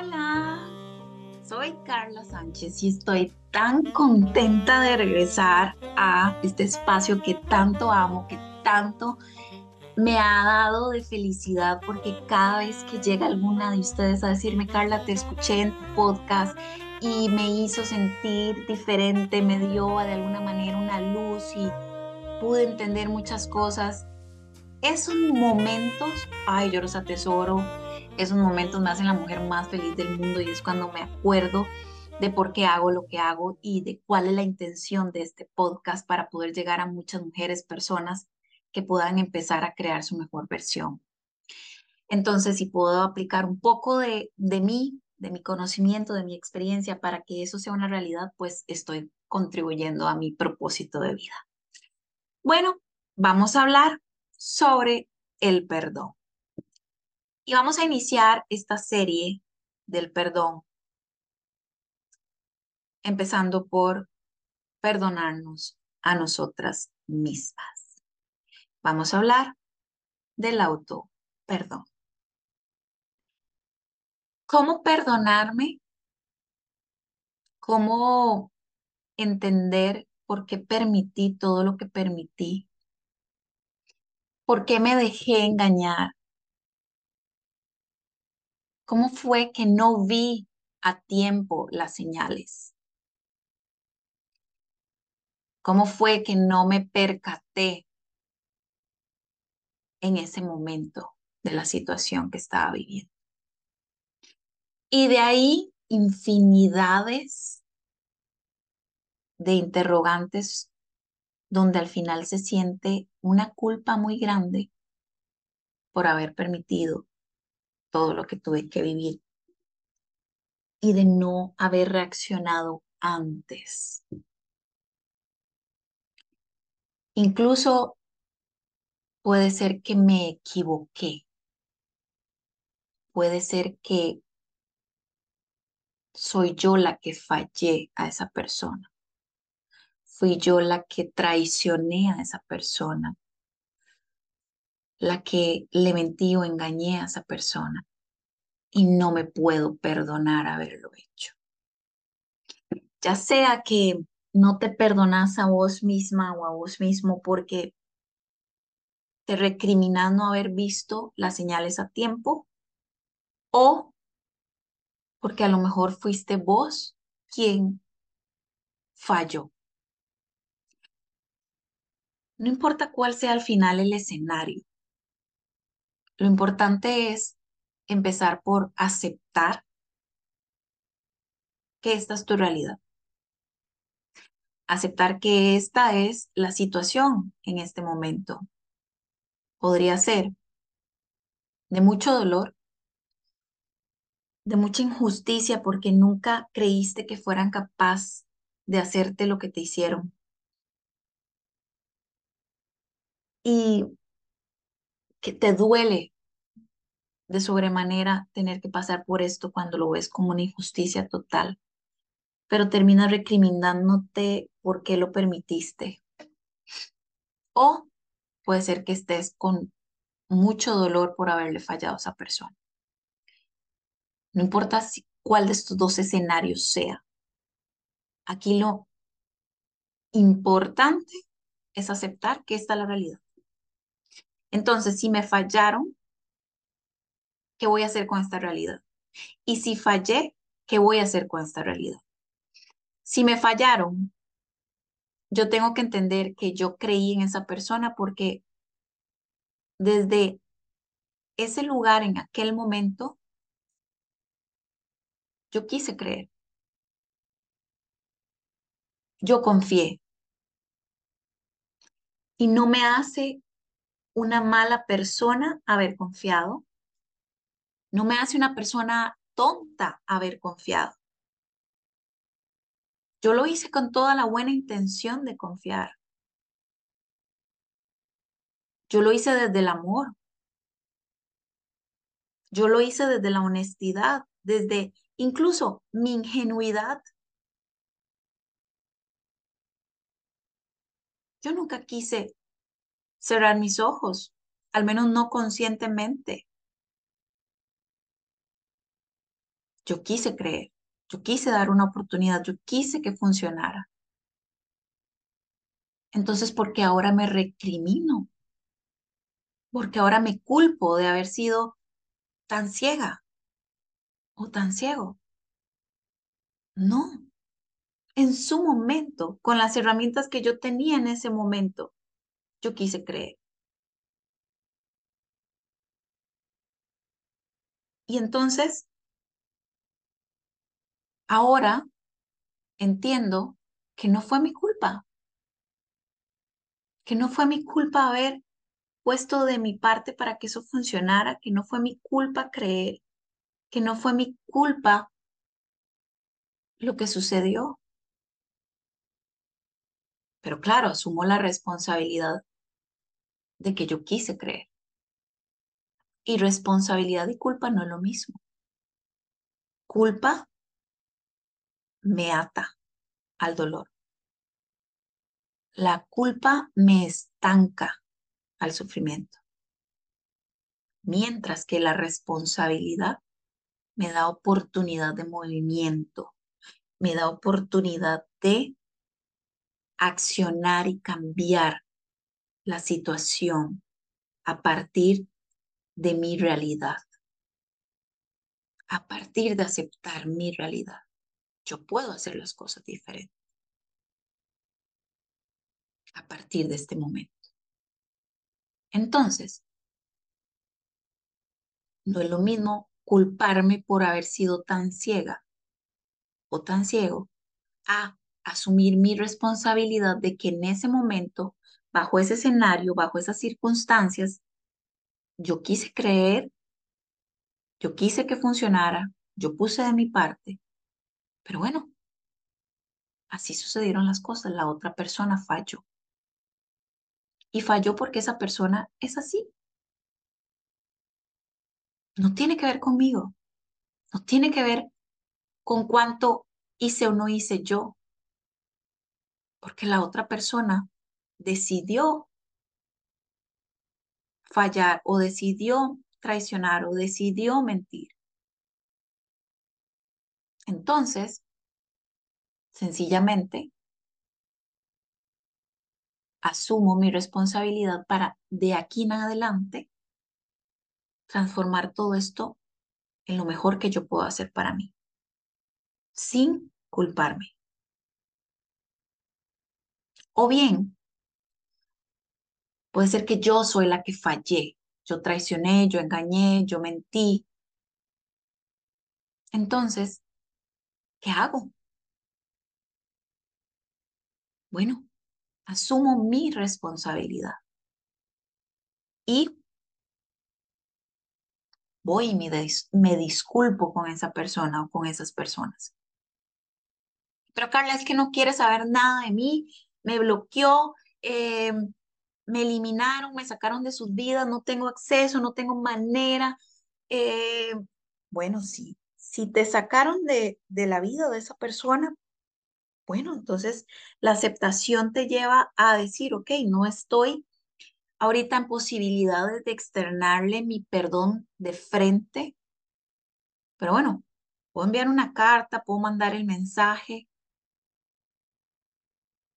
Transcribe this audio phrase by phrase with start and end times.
[0.00, 0.58] Hola,
[1.42, 8.26] soy Carla Sánchez y estoy tan contenta de regresar a este espacio que tanto amo,
[8.26, 9.18] que tanto
[9.96, 14.66] me ha dado de felicidad porque cada vez que llega alguna de ustedes a decirme,
[14.66, 16.56] Carla, te escuché en tu podcast
[17.02, 21.70] y me hizo sentir diferente, me dio de alguna manera una luz y
[22.40, 24.06] pude entender muchas cosas.
[24.82, 26.10] Esos momentos,
[26.46, 27.62] ay, yo los atesoro
[28.20, 31.66] esos momentos me hacen la mujer más feliz del mundo y es cuando me acuerdo
[32.20, 35.48] de por qué hago lo que hago y de cuál es la intención de este
[35.54, 38.28] podcast para poder llegar a muchas mujeres, personas
[38.72, 41.00] que puedan empezar a crear su mejor versión.
[42.08, 47.00] Entonces, si puedo aplicar un poco de, de mí, de mi conocimiento, de mi experiencia
[47.00, 51.46] para que eso sea una realidad, pues estoy contribuyendo a mi propósito de vida.
[52.42, 52.76] Bueno,
[53.16, 53.98] vamos a hablar
[54.40, 55.06] sobre
[55.40, 56.12] el perdón.
[57.44, 59.42] Y vamos a iniciar esta serie
[59.84, 60.62] del perdón,
[63.02, 64.08] empezando por
[64.80, 68.02] perdonarnos a nosotras mismas.
[68.82, 69.56] Vamos a hablar
[70.36, 71.10] del auto
[71.44, 71.84] perdón.
[74.46, 75.80] ¿Cómo perdonarme?
[77.58, 78.52] ¿Cómo
[79.18, 82.69] entender por qué permití todo lo que permití?
[84.50, 86.16] ¿Por qué me dejé engañar?
[88.84, 90.48] ¿Cómo fue que no vi
[90.82, 92.74] a tiempo las señales?
[95.62, 97.86] ¿Cómo fue que no me percaté
[100.00, 101.12] en ese momento
[101.44, 103.12] de la situación que estaba viviendo?
[104.90, 107.62] Y de ahí infinidades
[109.38, 110.69] de interrogantes
[111.50, 114.70] donde al final se siente una culpa muy grande
[115.92, 117.06] por haber permitido
[117.90, 119.20] todo lo que tuve que vivir
[120.80, 124.04] y de no haber reaccionado antes.
[127.14, 127.98] Incluso
[129.22, 131.26] puede ser que me equivoqué.
[133.12, 134.22] Puede ser que
[136.14, 138.89] soy yo la que fallé a esa persona.
[140.20, 143.16] Fui yo la que traicioné a esa persona
[144.98, 147.86] la que le mentí o engañé a esa persona
[148.70, 151.32] y no me puedo perdonar haberlo hecho.
[153.00, 154.04] Ya sea que
[154.34, 157.74] no te perdonas a vos misma o a vos mismo porque
[159.24, 162.46] te recriminas no haber visto las señales a tiempo
[163.52, 163.94] o
[165.18, 166.94] porque a lo mejor fuiste vos
[167.26, 167.80] quien
[168.92, 169.50] falló.
[172.40, 174.62] No importa cuál sea al final el escenario,
[176.16, 177.36] lo importante es
[177.86, 179.66] empezar por aceptar
[181.82, 182.78] que esta es tu realidad.
[184.66, 188.40] Aceptar que esta es la situación en este momento.
[189.58, 190.30] Podría ser
[191.68, 192.56] de mucho dolor,
[194.46, 198.24] de mucha injusticia porque nunca creíste que fueran capaz
[198.64, 200.14] de hacerte lo que te hicieron.
[203.42, 203.86] Y
[205.20, 206.12] que te duele
[207.28, 211.60] de sobremanera tener que pasar por esto cuando lo ves como una injusticia total,
[212.48, 216.02] pero terminas recriminándote por qué lo permitiste.
[217.52, 217.86] O
[218.44, 219.72] puede ser que estés con
[220.28, 222.56] mucho dolor por haberle fallado a esa persona.
[224.32, 227.04] No importa si, cuál de estos dos escenarios sea.
[228.26, 228.88] Aquí lo
[230.12, 231.12] importante
[231.74, 233.20] es aceptar que esta es la realidad.
[234.50, 235.96] Entonces, si me fallaron,
[237.58, 238.82] ¿qué voy a hacer con esta realidad?
[239.44, 240.34] Y si fallé,
[240.66, 242.00] ¿qué voy a hacer con esta realidad?
[243.02, 244.12] Si me fallaron,
[245.30, 248.42] yo tengo que entender que yo creí en esa persona porque
[249.78, 250.40] desde
[251.36, 253.18] ese lugar, en aquel momento,
[255.50, 256.28] yo quise creer.
[259.20, 260.00] Yo confié.
[262.38, 263.42] Y no me hace
[264.14, 266.64] una mala persona haber confiado.
[267.92, 270.92] No me hace una persona tonta haber confiado.
[273.22, 275.98] Yo lo hice con toda la buena intención de confiar.
[278.88, 280.14] Yo lo hice desde el amor.
[282.50, 287.02] Yo lo hice desde la honestidad, desde incluso mi ingenuidad.
[291.42, 292.34] Yo nunca quise
[293.20, 294.34] cerrar mis ojos,
[294.72, 296.48] al menos no conscientemente.
[299.86, 300.72] Yo quise creer,
[301.08, 303.88] yo quise dar una oportunidad, yo quise que funcionara.
[306.12, 308.28] Entonces, ¿por qué ahora me recrimino?
[309.70, 311.78] Porque ahora me culpo de haber sido
[312.48, 313.22] tan ciega
[314.34, 315.18] o tan ciego.
[316.74, 317.10] No,
[318.16, 321.92] en su momento, con las herramientas que yo tenía en ese momento,
[322.62, 323.36] yo quise creer.
[328.06, 328.88] Y entonces,
[331.28, 331.86] ahora
[332.78, 333.56] entiendo
[333.96, 335.06] que no fue mi culpa,
[337.04, 338.42] que no fue mi culpa haber
[339.02, 343.00] puesto de mi parte para que eso funcionara, que no fue mi culpa creer,
[343.70, 345.10] que no fue mi culpa
[346.78, 347.78] lo que sucedió.
[350.42, 352.42] Pero claro, asumo la responsabilidad
[353.60, 354.68] de que yo quise creer.
[356.24, 358.40] Y responsabilidad y culpa no es lo mismo.
[359.86, 360.48] Culpa
[362.02, 362.76] me ata
[363.38, 363.90] al dolor.
[365.74, 368.02] La culpa me estanca
[368.58, 369.38] al sufrimiento.
[371.02, 373.18] Mientras que la responsabilidad
[373.94, 376.34] me da oportunidad de movimiento,
[376.98, 378.76] me da oportunidad de
[379.98, 381.82] accionar y cambiar
[382.70, 383.82] la situación
[384.44, 385.26] a partir
[385.96, 386.96] de mi realidad,
[388.88, 391.00] a partir de aceptar mi realidad.
[391.64, 393.36] Yo puedo hacer las cosas diferentes
[396.14, 397.32] a partir de este momento.
[398.90, 399.62] Entonces,
[402.04, 405.44] no es lo mismo culparme por haber sido tan ciega
[406.48, 407.28] o tan ciego
[407.86, 411.56] a asumir mi responsabilidad de que en ese momento,
[411.92, 414.40] bajo ese escenario, bajo esas circunstancias,
[415.38, 416.50] yo quise creer,
[417.80, 420.60] yo quise que funcionara, yo puse de mi parte,
[421.42, 421.90] pero bueno,
[423.28, 425.84] así sucedieron las cosas, la otra persona falló.
[427.52, 429.48] Y falló porque esa persona es así.
[432.16, 433.34] No tiene que ver conmigo,
[434.12, 434.84] no tiene que ver
[435.64, 436.46] con cuánto
[436.78, 437.96] hice o no hice yo,
[439.60, 440.88] porque la otra persona
[441.40, 442.28] decidió
[444.42, 448.08] fallar o decidió traicionar o decidió mentir.
[450.66, 451.42] Entonces,
[452.72, 453.72] sencillamente,
[456.42, 459.90] asumo mi responsabilidad para de aquí en adelante
[461.26, 462.58] transformar todo esto
[463.24, 464.92] en lo mejor que yo puedo hacer para mí,
[466.12, 467.54] sin culparme.
[470.32, 470.96] O bien,
[472.90, 477.46] puede ser que yo soy la que fallé, yo traicioné, yo engañé, yo mentí.
[479.52, 480.22] Entonces,
[481.20, 481.70] ¿qué hago?
[484.70, 485.04] Bueno,
[485.66, 487.54] asumo mi responsabilidad
[489.26, 489.48] y
[492.02, 492.34] voy y
[492.92, 495.94] me, disculpo con esa persona o con esas personas.
[497.54, 499.68] Pero Carla, es que no quiere saber nada de mí,
[500.02, 501.72] me bloqueó, eh,
[502.50, 506.58] me eliminaron, me sacaron de sus vidas, no tengo acceso, no tengo manera.
[507.08, 507.72] Eh,
[508.30, 512.14] bueno, sí, si te sacaron de, de la vida de esa persona,
[513.06, 513.86] bueno, entonces
[514.20, 517.44] la aceptación te lleva a decir, ok, no estoy
[518.20, 522.54] ahorita en posibilidades de externarle mi perdón de frente,
[523.78, 524.22] pero bueno,
[524.72, 527.26] puedo enviar una carta, puedo mandar el mensaje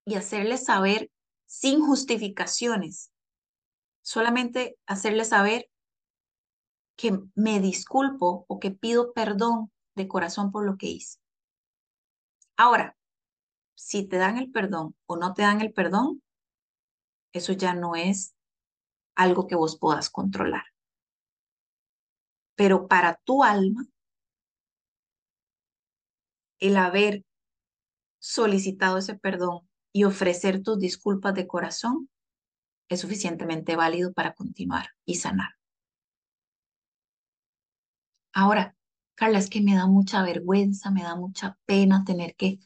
[0.05, 1.11] y hacerle saber
[1.53, 3.13] sin justificaciones,
[4.01, 5.69] solamente hacerle saber
[6.97, 11.19] que me disculpo o que pido perdón de corazón por lo que hice.
[12.57, 12.97] Ahora,
[13.75, 16.23] si te dan el perdón o no te dan el perdón,
[17.33, 18.33] eso ya no es
[19.13, 20.65] algo que vos puedas controlar.
[22.55, 23.85] Pero para tu alma,
[26.59, 27.23] el haber
[28.17, 32.09] solicitado ese perdón y ofrecer tus disculpas de corazón
[32.89, 35.51] es suficientemente válido para continuar y sanar.
[38.33, 38.75] Ahora,
[39.15, 42.59] Carla, es que me da mucha vergüenza, me da mucha pena tener que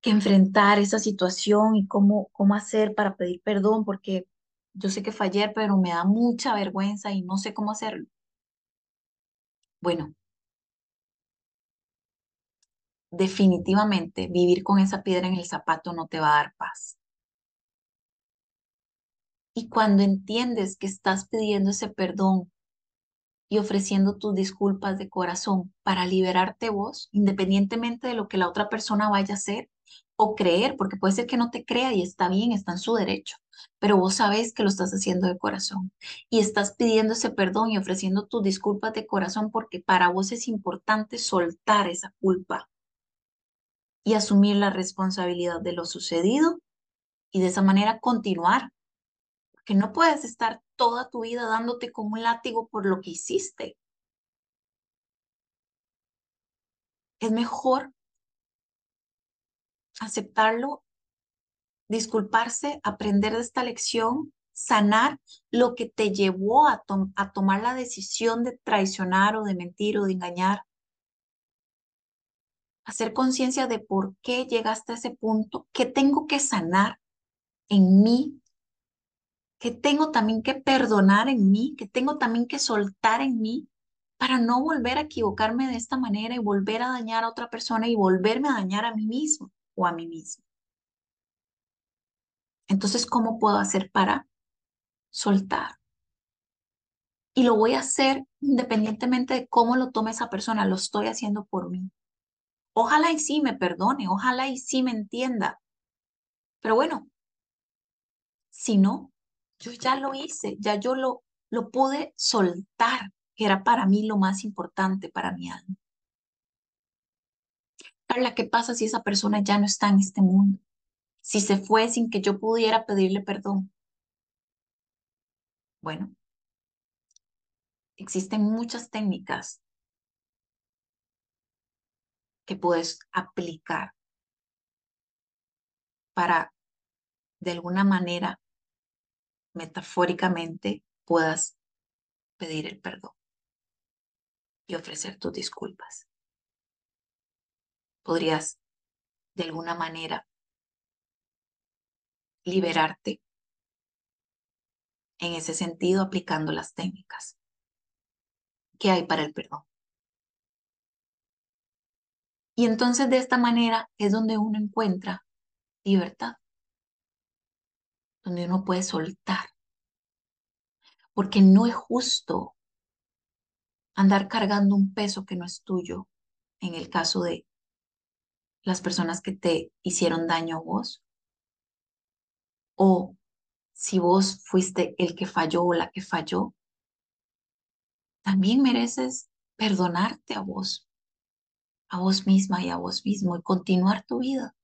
[0.00, 4.26] que enfrentar esa situación y cómo, cómo hacer para pedir perdón, porque
[4.74, 8.06] yo sé que fallé, pero me da mucha vergüenza y no sé cómo hacerlo.
[9.80, 10.14] Bueno,
[13.10, 16.98] definitivamente vivir con esa piedra en el zapato no te va a dar paz.
[19.54, 22.50] Y cuando entiendes que estás pidiendo ese perdón
[23.48, 28.68] y ofreciendo tus disculpas de corazón para liberarte vos, independientemente de lo que la otra
[28.68, 29.68] persona vaya a hacer
[30.16, 32.94] o creer, porque puede ser que no te crea y está bien, está en su
[32.94, 33.36] derecho,
[33.78, 35.92] pero vos sabes que lo estás haciendo de corazón
[36.30, 40.46] y estás pidiendo ese perdón y ofreciendo tus disculpas de corazón porque para vos es
[40.46, 42.68] importante soltar esa culpa
[44.08, 46.60] y asumir la responsabilidad de lo sucedido
[47.30, 48.72] y de esa manera continuar,
[49.52, 53.76] porque no puedes estar toda tu vida dándote como un látigo por lo que hiciste.
[57.20, 57.92] Es mejor
[60.00, 60.82] aceptarlo,
[61.90, 66.82] disculparse, aprender de esta lección, sanar lo que te llevó a,
[67.14, 70.62] a tomar la decisión de traicionar o de mentir o de engañar.
[72.88, 76.98] Hacer conciencia de por qué llegaste a ese punto, qué tengo que sanar
[77.68, 78.40] en mí,
[79.58, 83.68] qué tengo también que perdonar en mí, que tengo también que soltar en mí
[84.16, 87.88] para no volver a equivocarme de esta manera y volver a dañar a otra persona
[87.88, 90.42] y volverme a dañar a mí mismo o a mí mismo.
[92.68, 94.26] Entonces, ¿cómo puedo hacer para
[95.10, 95.72] soltar?
[97.34, 101.44] Y lo voy a hacer independientemente de cómo lo tome esa persona, lo estoy haciendo
[101.44, 101.90] por mí.
[102.80, 105.60] Ojalá y sí me perdone, ojalá y sí me entienda.
[106.60, 107.10] Pero bueno,
[108.50, 109.12] si no,
[109.58, 114.16] yo ya lo hice, ya yo lo, lo pude soltar, que era para mí lo
[114.16, 115.74] más importante para mi alma.
[118.06, 120.60] Carla, ¿qué pasa si esa persona ya no está en este mundo?
[121.20, 123.72] Si se fue sin que yo pudiera pedirle perdón.
[125.80, 126.14] Bueno,
[127.96, 129.60] existen muchas técnicas
[132.48, 133.92] que puedes aplicar
[136.14, 136.54] para,
[137.40, 138.40] de alguna manera,
[139.52, 141.58] metafóricamente, puedas
[142.38, 143.12] pedir el perdón
[144.66, 146.08] y ofrecer tus disculpas
[148.02, 148.58] podrías
[149.34, 150.26] de alguna manera
[152.44, 153.20] liberarte
[155.18, 157.36] en ese sentido aplicando las técnicas
[158.78, 159.67] que hay para el perdón.
[162.58, 165.24] Y entonces de esta manera es donde uno encuentra
[165.84, 166.32] libertad,
[168.24, 169.44] donde uno puede soltar,
[171.12, 172.56] porque no es justo
[173.94, 176.08] andar cargando un peso que no es tuyo
[176.58, 177.46] en el caso de
[178.64, 181.00] las personas que te hicieron daño a vos.
[182.74, 183.14] O
[183.72, 186.54] si vos fuiste el que falló o la que falló,
[188.22, 190.87] también mereces perdonarte a vos,
[191.88, 194.54] a vos misma y a vos mismo y continuar tu vida.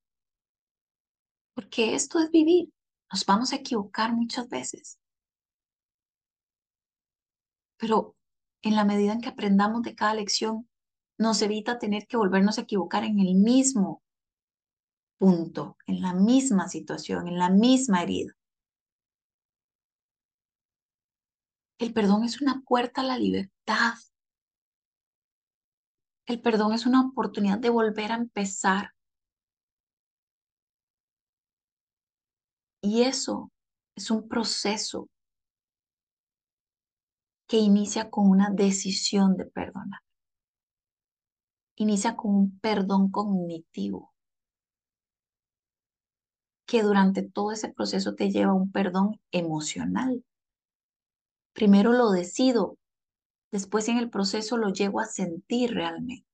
[1.54, 2.72] Porque esto es vivir.
[3.12, 4.98] Nos vamos a equivocar muchas veces.
[7.76, 8.16] Pero
[8.62, 10.68] en la medida en que aprendamos de cada lección,
[11.18, 14.02] nos evita tener que volvernos a equivocar en el mismo
[15.18, 18.32] punto, en la misma situación, en la misma herida.
[21.78, 23.94] El perdón es una puerta a la libertad.
[26.26, 28.90] El perdón es una oportunidad de volver a empezar.
[32.82, 33.50] Y eso
[33.96, 35.08] es un proceso
[37.46, 40.00] que inicia con una decisión de perdonar
[41.76, 44.12] inicia con un perdón cognitivo,
[46.66, 50.24] que durante todo ese proceso te lleva a un perdón emocional.
[51.52, 52.78] Primero lo decido,
[53.54, 56.26] después en el proceso lo llego a sentir realmente.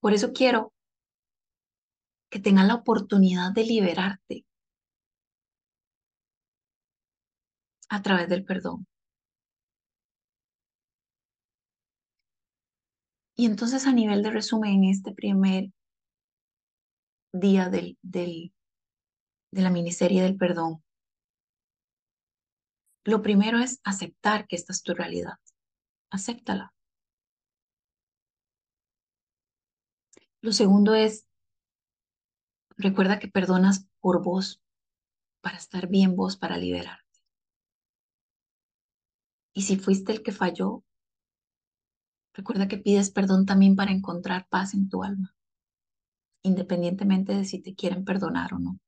[0.00, 0.72] Por eso quiero
[2.30, 4.46] que tengas la oportunidad de liberarte
[7.90, 8.86] a través del perdón.
[13.34, 15.70] Y entonces a nivel de resumen, en este primer
[17.34, 18.54] día del, del,
[19.50, 20.82] de la miniserie del perdón,
[23.06, 25.38] lo primero es aceptar que esta es tu realidad.
[26.10, 26.74] Acéptala.
[30.40, 31.26] Lo segundo es,
[32.76, 34.62] recuerda que perdonas por vos,
[35.40, 37.02] para estar bien vos, para liberarte.
[39.54, 40.84] Y si fuiste el que falló,
[42.36, 45.34] Recuerda que pides perdón también para encontrar paz en tu alma,
[46.42, 48.78] independientemente de si te quieren perdonar o no.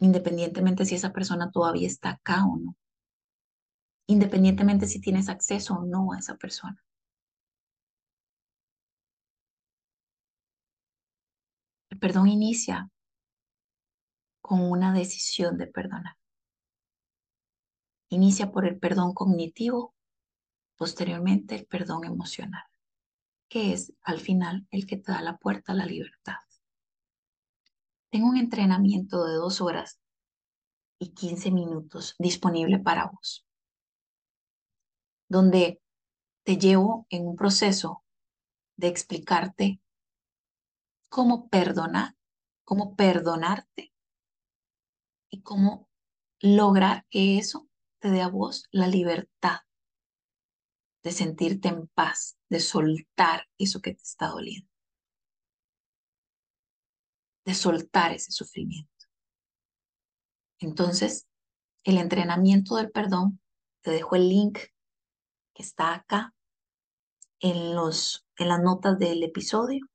[0.00, 2.76] Independientemente si esa persona todavía está acá o no.
[4.06, 6.82] Independientemente si tienes acceso o no a esa persona.
[11.90, 12.90] El perdón inicia
[14.40, 16.16] con una decisión de perdonar.
[18.10, 19.94] Inicia por el perdón cognitivo,
[20.76, 22.62] posteriormente el perdón emocional,
[23.50, 26.36] que es al final el que te da la puerta a la libertad.
[28.10, 30.00] Tengo un entrenamiento de dos horas
[30.98, 33.46] y 15 minutos disponible para vos,
[35.28, 35.80] donde
[36.44, 38.02] te llevo en un proceso
[38.76, 39.80] de explicarte
[41.10, 42.16] cómo perdonar,
[42.64, 43.92] cómo perdonarte
[45.30, 45.88] y cómo
[46.40, 47.68] lograr que eso
[48.00, 49.60] te dé a vos la libertad
[51.02, 54.70] de sentirte en paz, de soltar eso que te está doliendo,
[57.48, 59.06] de soltar ese sufrimiento.
[60.58, 61.26] Entonces,
[61.82, 63.40] el entrenamiento del perdón,
[63.80, 64.58] te dejo el link
[65.54, 66.34] que está acá
[67.40, 69.86] en, los, en las notas del episodio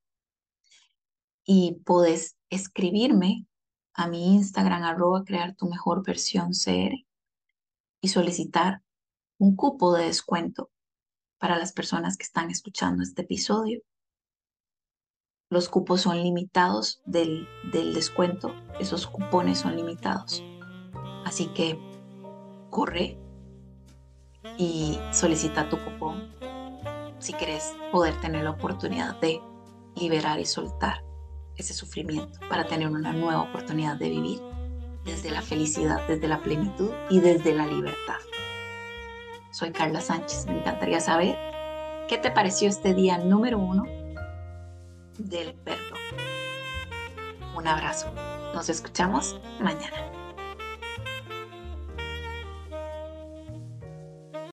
[1.45, 3.45] y puedes escribirme
[3.93, 7.05] a mi Instagram arroba crear tu mejor versión CR
[8.01, 8.81] y solicitar
[9.37, 10.71] un cupo de descuento
[11.37, 13.83] para las personas que están escuchando este episodio.
[15.53, 20.43] Los cupos son limitados del, del descuento, esos cupones son limitados.
[21.25, 21.77] Así que
[22.71, 23.19] corre
[24.57, 26.33] y solicita tu cupón
[27.19, 29.41] si quieres poder tener la oportunidad de
[29.95, 31.03] liberar y soltar
[31.55, 34.41] ese sufrimiento para tener una nueva oportunidad de vivir
[35.05, 38.17] desde la felicidad, desde la plenitud y desde la libertad.
[39.51, 41.37] Soy Carla Sánchez, me encantaría saber
[42.09, 43.85] qué te pareció este día número uno
[45.17, 45.99] del perdón.
[47.55, 48.11] Un abrazo,
[48.53, 50.22] nos escuchamos mañana.